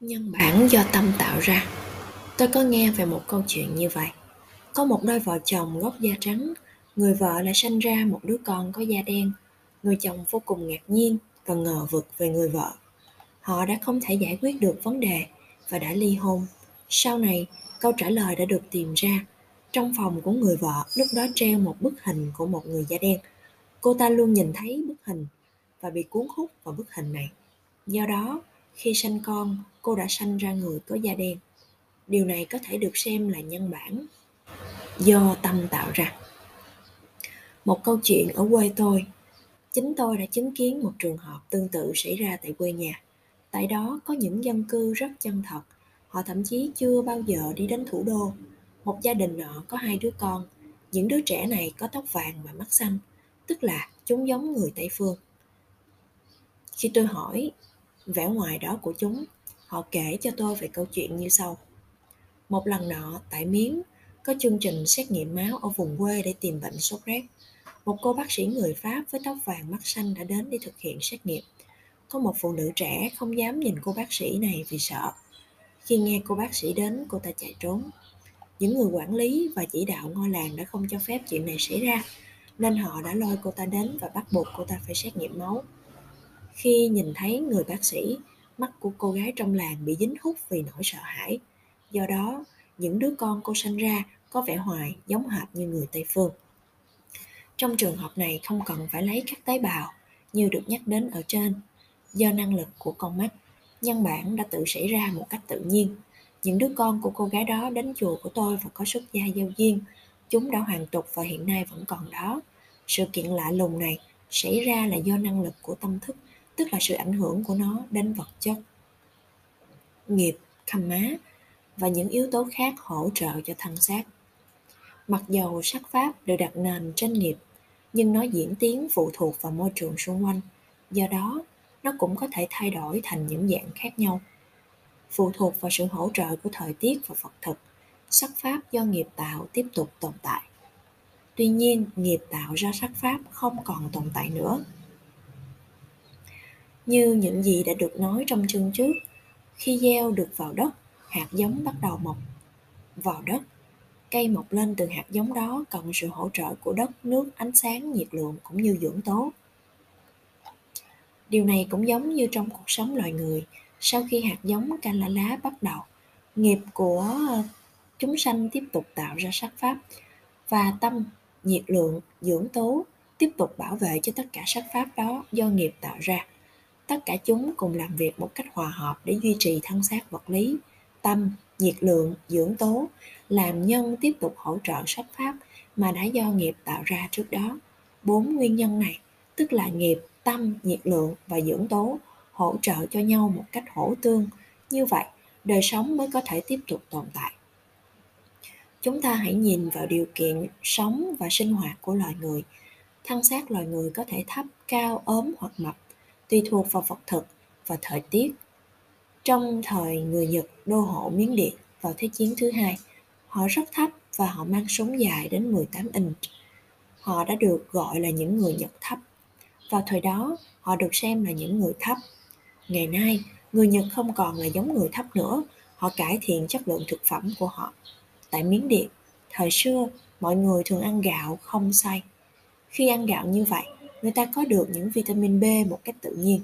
nhân 0.00 0.32
bản 0.32 0.68
do 0.70 0.84
tâm 0.92 1.12
tạo 1.18 1.38
ra. 1.40 1.66
Tôi 2.36 2.48
có 2.48 2.62
nghe 2.62 2.90
về 2.90 3.04
một 3.04 3.22
câu 3.26 3.42
chuyện 3.46 3.74
như 3.74 3.88
vậy. 3.88 4.08
Có 4.74 4.84
một 4.84 5.04
đôi 5.04 5.18
vợ 5.18 5.38
chồng 5.44 5.80
gốc 5.80 6.00
da 6.00 6.10
trắng, 6.20 6.52
người 6.96 7.14
vợ 7.14 7.42
lại 7.42 7.54
sanh 7.54 7.78
ra 7.78 8.04
một 8.06 8.20
đứa 8.22 8.36
con 8.44 8.72
có 8.72 8.82
da 8.82 9.02
đen. 9.06 9.32
Người 9.82 9.96
chồng 10.00 10.24
vô 10.30 10.42
cùng 10.44 10.68
ngạc 10.68 10.82
nhiên 10.88 11.18
và 11.46 11.54
ngờ 11.54 11.86
vực 11.90 12.06
về 12.18 12.28
người 12.28 12.48
vợ. 12.48 12.72
Họ 13.40 13.66
đã 13.66 13.78
không 13.82 14.00
thể 14.02 14.14
giải 14.14 14.38
quyết 14.42 14.60
được 14.60 14.80
vấn 14.82 15.00
đề 15.00 15.26
và 15.68 15.78
đã 15.78 15.92
ly 15.92 16.14
hôn. 16.14 16.46
Sau 16.88 17.18
này, 17.18 17.46
câu 17.80 17.92
trả 17.96 18.10
lời 18.10 18.36
đã 18.36 18.44
được 18.44 18.62
tìm 18.70 18.94
ra 18.96 19.24
trong 19.72 19.94
phòng 19.96 20.20
của 20.20 20.32
người 20.32 20.56
vợ, 20.56 20.84
lúc 20.94 21.06
đó 21.16 21.26
treo 21.34 21.58
một 21.58 21.76
bức 21.80 21.94
hình 22.02 22.32
của 22.36 22.46
một 22.46 22.66
người 22.66 22.86
da 22.88 22.96
đen. 23.00 23.18
Cô 23.80 23.94
ta 23.94 24.08
luôn 24.08 24.32
nhìn 24.32 24.52
thấy 24.54 24.84
bức 24.88 24.96
hình 25.04 25.26
và 25.80 25.90
bị 25.90 26.02
cuốn 26.02 26.26
hút 26.36 26.50
vào 26.64 26.74
bức 26.74 26.94
hình 26.94 27.12
này. 27.12 27.30
Do 27.86 28.06
đó 28.06 28.40
khi 28.78 28.94
sanh 28.94 29.20
con, 29.20 29.58
cô 29.82 29.96
đã 29.96 30.06
sanh 30.08 30.36
ra 30.36 30.52
người 30.52 30.78
có 30.86 30.96
da 30.96 31.14
đen. 31.14 31.38
Điều 32.06 32.24
này 32.24 32.44
có 32.44 32.58
thể 32.64 32.78
được 32.78 32.96
xem 32.96 33.28
là 33.28 33.40
nhân 33.40 33.70
bản 33.70 34.06
do 34.98 35.36
tâm 35.42 35.68
tạo 35.70 35.90
ra. 35.94 36.16
Một 37.64 37.84
câu 37.84 38.00
chuyện 38.04 38.28
ở 38.34 38.48
quê 38.50 38.70
tôi. 38.76 39.06
Chính 39.72 39.94
tôi 39.96 40.16
đã 40.16 40.26
chứng 40.26 40.54
kiến 40.54 40.82
một 40.82 40.92
trường 40.98 41.16
hợp 41.16 41.40
tương 41.50 41.68
tự 41.68 41.92
xảy 41.94 42.16
ra 42.16 42.36
tại 42.42 42.52
quê 42.52 42.72
nhà. 42.72 43.02
Tại 43.50 43.66
đó 43.66 44.00
có 44.04 44.14
những 44.14 44.44
dân 44.44 44.64
cư 44.64 44.94
rất 44.94 45.08
chân 45.20 45.42
thật. 45.48 45.62
Họ 46.08 46.22
thậm 46.22 46.44
chí 46.44 46.70
chưa 46.74 47.02
bao 47.02 47.20
giờ 47.20 47.52
đi 47.56 47.66
đến 47.66 47.84
thủ 47.90 48.02
đô. 48.02 48.32
Một 48.84 48.98
gia 49.02 49.14
đình 49.14 49.38
nọ 49.38 49.62
có 49.68 49.76
hai 49.76 49.98
đứa 49.98 50.10
con. 50.18 50.46
Những 50.92 51.08
đứa 51.08 51.20
trẻ 51.20 51.46
này 51.46 51.72
có 51.78 51.86
tóc 51.86 52.12
vàng 52.12 52.34
và 52.44 52.52
mắt 52.52 52.72
xanh, 52.72 52.98
tức 53.46 53.64
là 53.64 53.88
chúng 54.04 54.28
giống 54.28 54.54
người 54.54 54.72
tây 54.76 54.88
phương. 54.92 55.16
Khi 56.76 56.90
tôi 56.94 57.04
hỏi 57.04 57.50
vẻ 58.08 58.26
ngoài 58.26 58.58
đó 58.58 58.78
của 58.82 58.92
chúng, 58.98 59.24
họ 59.66 59.84
kể 59.90 60.18
cho 60.20 60.30
tôi 60.36 60.54
về 60.54 60.68
câu 60.72 60.86
chuyện 60.92 61.16
như 61.16 61.28
sau. 61.28 61.56
Một 62.48 62.66
lần 62.66 62.88
nọ, 62.88 63.20
tại 63.30 63.44
miếng 63.44 63.82
có 64.22 64.34
chương 64.38 64.58
trình 64.58 64.86
xét 64.86 65.10
nghiệm 65.10 65.34
máu 65.34 65.58
ở 65.62 65.68
vùng 65.68 65.96
quê 65.98 66.22
để 66.22 66.34
tìm 66.40 66.60
bệnh 66.60 66.78
sốt 66.78 67.00
rét. 67.04 67.22
Một 67.84 67.96
cô 68.02 68.12
bác 68.12 68.30
sĩ 68.30 68.46
người 68.46 68.74
pháp 68.74 69.04
với 69.10 69.20
tóc 69.24 69.36
vàng 69.44 69.70
mắt 69.70 69.86
xanh 69.86 70.14
đã 70.14 70.24
đến 70.24 70.50
để 70.50 70.58
thực 70.62 70.78
hiện 70.78 70.98
xét 71.00 71.26
nghiệm. 71.26 71.42
Có 72.08 72.18
một 72.18 72.34
phụ 72.38 72.52
nữ 72.52 72.70
trẻ 72.76 73.10
không 73.16 73.38
dám 73.38 73.60
nhìn 73.60 73.74
cô 73.82 73.92
bác 73.92 74.12
sĩ 74.12 74.38
này 74.38 74.64
vì 74.68 74.78
sợ. 74.78 75.12
Khi 75.80 75.96
nghe 75.98 76.20
cô 76.24 76.34
bác 76.34 76.54
sĩ 76.54 76.72
đến, 76.72 77.04
cô 77.08 77.18
ta 77.18 77.30
chạy 77.36 77.54
trốn. 77.60 77.90
Những 78.58 78.74
người 78.74 78.90
quản 78.92 79.14
lý 79.14 79.50
và 79.56 79.64
chỉ 79.64 79.84
đạo 79.84 80.10
ngôi 80.14 80.28
làng 80.28 80.56
đã 80.56 80.64
không 80.64 80.86
cho 80.90 80.98
phép 80.98 81.22
chuyện 81.28 81.46
này 81.46 81.56
xảy 81.58 81.80
ra, 81.80 82.04
nên 82.58 82.76
họ 82.76 83.02
đã 83.02 83.14
lôi 83.14 83.38
cô 83.42 83.50
ta 83.50 83.66
đến 83.66 83.98
và 84.00 84.08
bắt 84.08 84.32
buộc 84.32 84.46
cô 84.56 84.64
ta 84.64 84.80
phải 84.86 84.94
xét 84.94 85.16
nghiệm 85.16 85.38
máu 85.38 85.64
khi 86.58 86.88
nhìn 86.88 87.12
thấy 87.14 87.40
người 87.40 87.64
bác 87.64 87.84
sĩ, 87.84 88.16
mắt 88.58 88.70
của 88.80 88.92
cô 88.98 89.12
gái 89.12 89.32
trong 89.36 89.54
làng 89.54 89.76
bị 89.84 89.96
dính 90.00 90.14
hút 90.22 90.36
vì 90.48 90.62
nỗi 90.62 90.82
sợ 90.82 90.98
hãi. 91.02 91.38
Do 91.90 92.06
đó, 92.06 92.44
những 92.78 92.98
đứa 92.98 93.14
con 93.18 93.40
cô 93.44 93.54
sinh 93.54 93.76
ra 93.76 94.04
có 94.30 94.42
vẻ 94.42 94.56
hoài, 94.56 94.96
giống 95.06 95.28
hệt 95.28 95.48
như 95.52 95.66
người 95.66 95.86
tây 95.92 96.04
phương. 96.08 96.30
Trong 97.56 97.76
trường 97.76 97.96
hợp 97.96 98.18
này 98.18 98.40
không 98.44 98.60
cần 98.66 98.88
phải 98.92 99.02
lấy 99.02 99.22
các 99.26 99.44
tế 99.44 99.58
bào 99.58 99.92
như 100.32 100.48
được 100.48 100.62
nhắc 100.66 100.80
đến 100.86 101.10
ở 101.10 101.22
trên. 101.26 101.54
Do 102.14 102.32
năng 102.32 102.54
lực 102.54 102.68
của 102.78 102.92
con 102.92 103.18
mắt, 103.18 103.28
nhân 103.80 104.04
bản 104.04 104.36
đã 104.36 104.44
tự 104.50 104.64
xảy 104.66 104.88
ra 104.88 105.10
một 105.14 105.26
cách 105.30 105.40
tự 105.46 105.60
nhiên. 105.60 105.96
Những 106.42 106.58
đứa 106.58 106.68
con 106.76 107.00
của 107.02 107.10
cô 107.10 107.24
gái 107.24 107.44
đó 107.44 107.70
đến 107.70 107.94
chùa 107.96 108.16
của 108.22 108.28
tôi 108.28 108.56
và 108.56 108.70
có 108.74 108.84
xuất 108.84 109.02
gia 109.12 109.26
giao 109.26 109.48
duyên. 109.56 109.80
Chúng 110.28 110.50
đã 110.50 110.58
hoàn 110.58 110.86
tục 110.86 111.06
và 111.14 111.22
hiện 111.22 111.46
nay 111.46 111.64
vẫn 111.70 111.84
còn 111.88 112.10
đó. 112.10 112.40
Sự 112.86 113.04
kiện 113.12 113.26
lạ 113.26 113.50
lùng 113.50 113.78
này 113.78 113.98
xảy 114.30 114.60
ra 114.60 114.86
là 114.86 114.96
do 114.96 115.16
năng 115.16 115.42
lực 115.42 115.54
của 115.62 115.74
tâm 115.74 115.98
thức 116.00 116.16
tức 116.58 116.68
là 116.72 116.78
sự 116.80 116.94
ảnh 116.94 117.12
hưởng 117.12 117.44
của 117.44 117.54
nó 117.54 117.78
đến 117.90 118.12
vật 118.12 118.28
chất, 118.40 118.56
nghiệp 120.08 120.36
khăm 120.66 120.88
má 120.88 121.00
và 121.76 121.88
những 121.88 122.08
yếu 122.08 122.30
tố 122.30 122.48
khác 122.52 122.74
hỗ 122.78 123.10
trợ 123.14 123.40
cho 123.44 123.54
thân 123.58 123.76
xác. 123.76 124.02
Mặc 125.08 125.22
dầu 125.28 125.62
sắc 125.62 125.82
pháp 125.90 126.12
được 126.26 126.36
đặt 126.38 126.56
nền 126.56 126.92
trên 126.96 127.12
nghiệp, 127.12 127.36
nhưng 127.92 128.12
nó 128.12 128.22
diễn 128.22 128.54
tiến 128.54 128.88
phụ 128.92 129.10
thuộc 129.12 129.42
vào 129.42 129.52
môi 129.52 129.70
trường 129.74 129.98
xung 129.98 130.24
quanh, 130.24 130.40
do 130.90 131.06
đó 131.06 131.42
nó 131.82 131.92
cũng 131.98 132.16
có 132.16 132.28
thể 132.32 132.46
thay 132.50 132.70
đổi 132.70 133.00
thành 133.04 133.26
những 133.26 133.48
dạng 133.48 133.70
khác 133.74 133.98
nhau, 133.98 134.20
phụ 135.10 135.30
thuộc 135.34 135.60
vào 135.60 135.70
sự 135.70 135.86
hỗ 135.86 136.10
trợ 136.14 136.36
của 136.42 136.50
thời 136.52 136.72
tiết 136.72 136.98
và 137.06 137.14
vật 137.22 137.32
thực. 137.42 137.58
Sắc 138.10 138.30
pháp 138.36 138.60
do 138.72 138.84
nghiệp 138.84 139.06
tạo 139.16 139.46
tiếp 139.52 139.66
tục 139.74 139.90
tồn 140.00 140.12
tại. 140.22 140.42
Tuy 141.34 141.48
nhiên, 141.48 141.86
nghiệp 141.96 142.18
tạo 142.30 142.54
ra 142.54 142.70
sắc 142.74 142.90
pháp 142.94 143.18
không 143.30 143.56
còn 143.64 143.90
tồn 143.92 144.10
tại 144.14 144.30
nữa 144.30 144.64
như 146.88 147.12
những 147.14 147.42
gì 147.42 147.62
đã 147.62 147.72
được 147.78 148.00
nói 148.00 148.24
trong 148.26 148.46
chương 148.48 148.70
trước. 148.74 148.92
Khi 149.54 149.78
gieo 149.78 150.10
được 150.10 150.28
vào 150.36 150.52
đất, 150.52 150.70
hạt 151.08 151.26
giống 151.32 151.64
bắt 151.64 151.74
đầu 151.82 151.98
mọc. 152.02 152.16
Vào 152.96 153.22
đất, 153.26 153.42
cây 154.10 154.28
mọc 154.28 154.52
lên 154.52 154.74
từ 154.74 154.86
hạt 154.86 155.04
giống 155.10 155.34
đó 155.34 155.64
cần 155.70 155.90
sự 155.94 156.06
hỗ 156.06 156.30
trợ 156.32 156.54
của 156.60 156.72
đất, 156.72 156.90
nước, 157.02 157.36
ánh 157.36 157.56
sáng, 157.56 157.92
nhiệt 157.92 158.08
lượng 158.10 158.36
cũng 158.42 158.62
như 158.62 158.78
dưỡng 158.80 159.00
tố. 159.00 159.32
Điều 161.28 161.44
này 161.44 161.66
cũng 161.70 161.88
giống 161.88 162.14
như 162.14 162.28
trong 162.32 162.50
cuộc 162.50 162.64
sống 162.66 162.96
loài 162.96 163.12
người. 163.12 163.46
Sau 163.80 164.04
khi 164.10 164.20
hạt 164.20 164.38
giống 164.44 164.76
canh 164.82 165.00
lá 165.00 165.08
lá 165.08 165.36
bắt 165.42 165.62
đầu, 165.62 165.80
nghiệp 166.36 166.58
của 166.72 167.00
ờ, 167.28 167.42
chúng 167.98 168.16
sanh 168.16 168.50
tiếp 168.50 168.64
tục 168.72 168.86
tạo 168.94 169.14
ra 169.16 169.30
sắc 169.32 169.52
pháp 169.56 169.76
và 170.48 170.72
tâm, 170.80 171.04
nhiệt 171.42 171.62
lượng, 171.66 172.00
dưỡng 172.20 172.48
tố 172.48 172.84
tiếp 173.18 173.30
tục 173.36 173.58
bảo 173.58 173.76
vệ 173.76 174.00
cho 174.02 174.12
tất 174.16 174.26
cả 174.32 174.42
sắc 174.46 174.64
pháp 174.72 174.88
đó 174.96 175.24
do 175.32 175.46
nghiệp 175.46 175.74
tạo 175.80 175.96
ra 176.00 176.26
tất 176.88 177.06
cả 177.06 177.16
chúng 177.24 177.52
cùng 177.56 177.74
làm 177.74 177.96
việc 177.96 178.20
một 178.20 178.30
cách 178.34 178.46
hòa 178.52 178.68
hợp 178.68 179.00
để 179.04 179.18
duy 179.22 179.36
trì 179.38 179.60
thân 179.62 179.82
xác 179.82 180.10
vật 180.10 180.30
lý, 180.30 180.56
tâm, 181.02 181.30
nhiệt 181.58 181.74
lượng, 181.80 182.14
dưỡng 182.28 182.54
tố, 182.56 182.88
làm 183.28 183.66
nhân 183.66 183.96
tiếp 184.00 184.12
tục 184.20 184.34
hỗ 184.36 184.58
trợ 184.64 184.82
sắc 184.86 185.06
pháp 185.16 185.34
mà 185.76 185.92
đã 185.92 186.02
do 186.02 186.24
nghiệp 186.24 186.54
tạo 186.64 186.82
ra 186.84 187.08
trước 187.10 187.30
đó. 187.30 187.58
Bốn 188.02 188.36
nguyên 188.36 188.56
nhân 188.56 188.78
này, 188.78 188.98
tức 189.36 189.52
là 189.52 189.68
nghiệp, 189.68 189.98
tâm, 190.24 190.54
nhiệt 190.62 190.80
lượng 190.84 191.14
và 191.26 191.40
dưỡng 191.40 191.68
tố, 191.68 191.98
hỗ 192.32 192.56
trợ 192.62 192.86
cho 192.90 193.00
nhau 193.00 193.32
một 193.36 193.44
cách 193.52 193.64
hỗ 193.74 193.94
tương. 194.02 194.28
Như 194.70 194.86
vậy, 194.86 195.04
đời 195.44 195.60
sống 195.62 195.96
mới 195.96 196.08
có 196.12 196.20
thể 196.26 196.40
tiếp 196.40 196.60
tục 196.66 196.82
tồn 196.90 197.04
tại. 197.14 197.32
Chúng 198.82 199.02
ta 199.02 199.14
hãy 199.14 199.34
nhìn 199.34 199.68
vào 199.68 199.86
điều 199.86 200.06
kiện 200.14 200.46
sống 200.62 201.16
và 201.18 201.28
sinh 201.30 201.52
hoạt 201.52 201.82
của 201.82 201.94
loài 201.94 202.14
người. 202.20 202.44
Thân 203.04 203.24
xác 203.24 203.50
loài 203.50 203.66
người 203.66 203.90
có 203.90 204.04
thể 204.08 204.24
thấp, 204.26 204.46
cao, 204.68 205.02
ốm 205.04 205.32
hoặc 205.38 205.52
mập 205.58 205.76
tùy 206.28 206.42
thuộc 206.50 206.72
vào 206.72 206.84
vật 206.88 206.98
thực 207.06 207.26
và 207.66 207.76
thời 207.82 208.00
tiết 208.00 208.32
trong 209.24 209.62
thời 209.64 210.00
người 210.00 210.26
Nhật 210.26 210.46
đô 210.66 210.80
hộ 210.80 211.10
Miến 211.10 211.36
Điện 211.36 211.54
vào 211.80 211.94
Thế 211.96 212.08
chiến 212.12 212.34
thứ 212.38 212.50
hai, 212.50 212.78
họ 213.28 213.46
rất 213.50 213.62
thấp 213.72 213.90
và 214.16 214.26
họ 214.26 214.44
mang 214.44 214.68
súng 214.68 215.00
dài 215.00 215.28
đến 215.28 215.52
18 215.52 215.88
inch. 215.92 216.16
Họ 217.00 217.24
đã 217.24 217.34
được 217.34 217.66
gọi 217.72 218.00
là 218.00 218.10
những 218.10 218.38
người 218.38 218.54
Nhật 218.54 218.70
thấp. 218.80 218.98
Vào 219.70 219.84
thời 219.86 220.00
đó, 220.00 220.36
họ 220.60 220.76
được 220.76 220.94
xem 220.94 221.24
là 221.24 221.32
những 221.32 221.60
người 221.60 221.72
thấp. 221.80 221.96
Ngày 222.68 222.86
nay, 222.86 223.24
người 223.52 223.66
Nhật 223.66 223.84
không 223.92 224.12
còn 224.12 224.34
là 224.34 224.46
giống 224.46 224.74
người 224.74 224.88
thấp 224.92 225.06
nữa, 225.14 225.42
họ 225.76 225.90
cải 225.96 226.18
thiện 226.22 226.46
chất 226.48 226.68
lượng 226.68 226.84
thực 226.88 227.04
phẩm 227.04 227.30
của 227.38 227.46
họ. 227.46 227.72
Tại 228.30 228.42
Miến 228.42 228.68
Điện, 228.68 228.88
thời 229.30 229.50
xưa, 229.50 229.88
mọi 230.20 230.36
người 230.36 230.62
thường 230.64 230.82
ăn 230.82 231.00
gạo 231.00 231.38
không 231.42 231.72
xay. 231.72 232.02
Khi 232.68 232.88
ăn 232.88 233.06
gạo 233.06 233.26
như 233.26 233.44
vậy, 233.44 233.64
người 234.02 234.12
ta 234.12 234.26
có 234.34 234.44
được 234.44 234.68
những 234.72 234.90
vitamin 234.90 235.40
B 235.40 235.44
một 235.70 235.80
cách 235.84 235.96
tự 236.00 236.14
nhiên. 236.14 236.40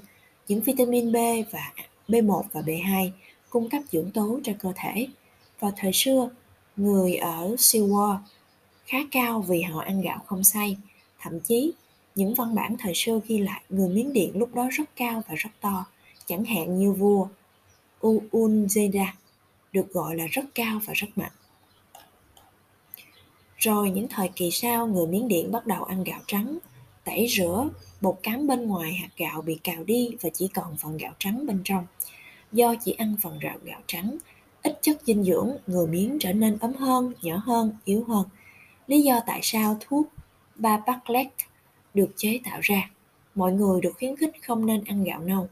Những 0.47 0.61
vitamin 0.61 1.11
B 1.11 1.15
và 1.51 1.73
B1 2.07 2.43
và 2.53 2.61
B2 2.61 3.09
cung 3.49 3.69
cấp 3.69 3.81
dưỡng 3.91 4.11
tố 4.11 4.39
cho 4.43 4.53
cơ 4.59 4.73
thể. 4.75 5.07
Vào 5.59 5.73
thời 5.77 5.91
xưa, 5.93 6.29
người 6.75 7.15
ở 7.15 7.55
Siwa 7.57 8.17
khá 8.85 8.97
cao 9.11 9.41
vì 9.41 9.61
họ 9.61 9.79
ăn 9.79 10.01
gạo 10.01 10.19
không 10.25 10.43
xay. 10.43 10.77
Thậm 11.19 11.39
chí, 11.39 11.71
những 12.15 12.33
văn 12.33 12.55
bản 12.55 12.75
thời 12.79 12.93
xưa 12.95 13.19
ghi 13.27 13.37
lại 13.37 13.61
người 13.69 13.89
Miến 13.89 14.13
Điện 14.13 14.31
lúc 14.35 14.55
đó 14.55 14.67
rất 14.71 14.89
cao 14.95 15.23
và 15.27 15.35
rất 15.35 15.49
to, 15.61 15.85
chẳng 16.25 16.45
hạn 16.45 16.79
như 16.79 16.91
vua 16.91 17.27
Uunzeda 18.01 19.05
được 19.71 19.93
gọi 19.93 20.15
là 20.15 20.25
rất 20.31 20.45
cao 20.55 20.79
và 20.85 20.93
rất 20.93 21.07
mạnh. 21.15 21.31
Rồi 23.57 23.91
những 23.91 24.07
thời 24.07 24.29
kỳ 24.35 24.51
sau, 24.51 24.87
người 24.87 25.07
Miến 25.07 25.27
Điện 25.27 25.51
bắt 25.51 25.67
đầu 25.67 25.83
ăn 25.83 26.03
gạo 26.03 26.19
trắng, 26.27 26.57
tẩy 27.05 27.27
rửa 27.29 27.69
bột 28.01 28.15
cám 28.23 28.47
bên 28.47 28.67
ngoài 28.67 28.93
hạt 28.93 29.09
gạo 29.17 29.41
bị 29.41 29.59
cào 29.63 29.83
đi 29.83 30.09
và 30.21 30.29
chỉ 30.33 30.47
còn 30.47 30.77
phần 30.77 30.97
gạo 30.97 31.13
trắng 31.19 31.45
bên 31.45 31.61
trong. 31.63 31.85
Do 32.51 32.75
chỉ 32.85 32.91
ăn 32.91 33.15
phần 33.21 33.39
gạo 33.39 33.57
gạo 33.63 33.81
trắng, 33.87 34.17
ít 34.63 34.79
chất 34.81 35.01
dinh 35.05 35.23
dưỡng, 35.23 35.57
người 35.67 35.87
miếng 35.87 36.17
trở 36.19 36.33
nên 36.33 36.57
ấm 36.57 36.73
hơn, 36.73 37.13
nhỏ 37.21 37.41
hơn, 37.45 37.71
yếu 37.85 38.03
hơn. 38.07 38.25
Lý 38.87 39.01
do 39.01 39.19
tại 39.25 39.39
sao 39.43 39.77
thuốc 39.79 40.07
Babaclec 40.55 41.27
được 41.93 42.09
chế 42.15 42.39
tạo 42.43 42.59
ra. 42.61 42.89
Mọi 43.35 43.53
người 43.53 43.81
được 43.81 43.93
khuyến 43.97 44.15
khích 44.15 44.43
không 44.43 44.65
nên 44.65 44.83
ăn 44.83 45.03
gạo 45.03 45.19
nâu. 45.19 45.47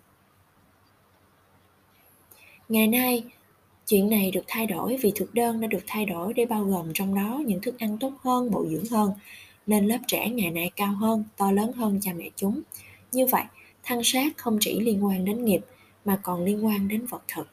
Ngày 2.69 2.87
nay, 2.87 3.23
chuyện 3.87 4.09
này 4.09 4.31
được 4.31 4.43
thay 4.47 4.67
đổi 4.67 4.97
vì 5.01 5.11
thực 5.15 5.33
đơn 5.33 5.61
đã 5.61 5.67
được 5.67 5.83
thay 5.87 6.05
đổi 6.05 6.33
để 6.33 6.45
bao 6.45 6.63
gồm 6.63 6.93
trong 6.93 7.15
đó 7.15 7.41
những 7.45 7.61
thức 7.61 7.79
ăn 7.79 7.97
tốt 7.99 8.13
hơn, 8.21 8.51
bổ 8.51 8.65
dưỡng 8.69 8.85
hơn 8.91 9.11
nên 9.67 9.87
lớp 9.87 9.97
trẻ 10.07 10.29
ngày 10.29 10.51
nay 10.51 10.71
cao 10.75 10.93
hơn, 10.93 11.23
to 11.37 11.51
lớn 11.51 11.73
hơn 11.73 11.99
cha 12.01 12.11
mẹ 12.13 12.29
chúng. 12.35 12.61
Như 13.11 13.25
vậy, 13.25 13.43
thân 13.83 14.03
xác 14.03 14.37
không 14.37 14.57
chỉ 14.61 14.79
liên 14.79 15.05
quan 15.05 15.25
đến 15.25 15.45
nghiệp 15.45 15.61
mà 16.05 16.19
còn 16.23 16.43
liên 16.43 16.65
quan 16.65 16.87
đến 16.87 17.05
vật 17.05 17.21
thực. 17.27 17.47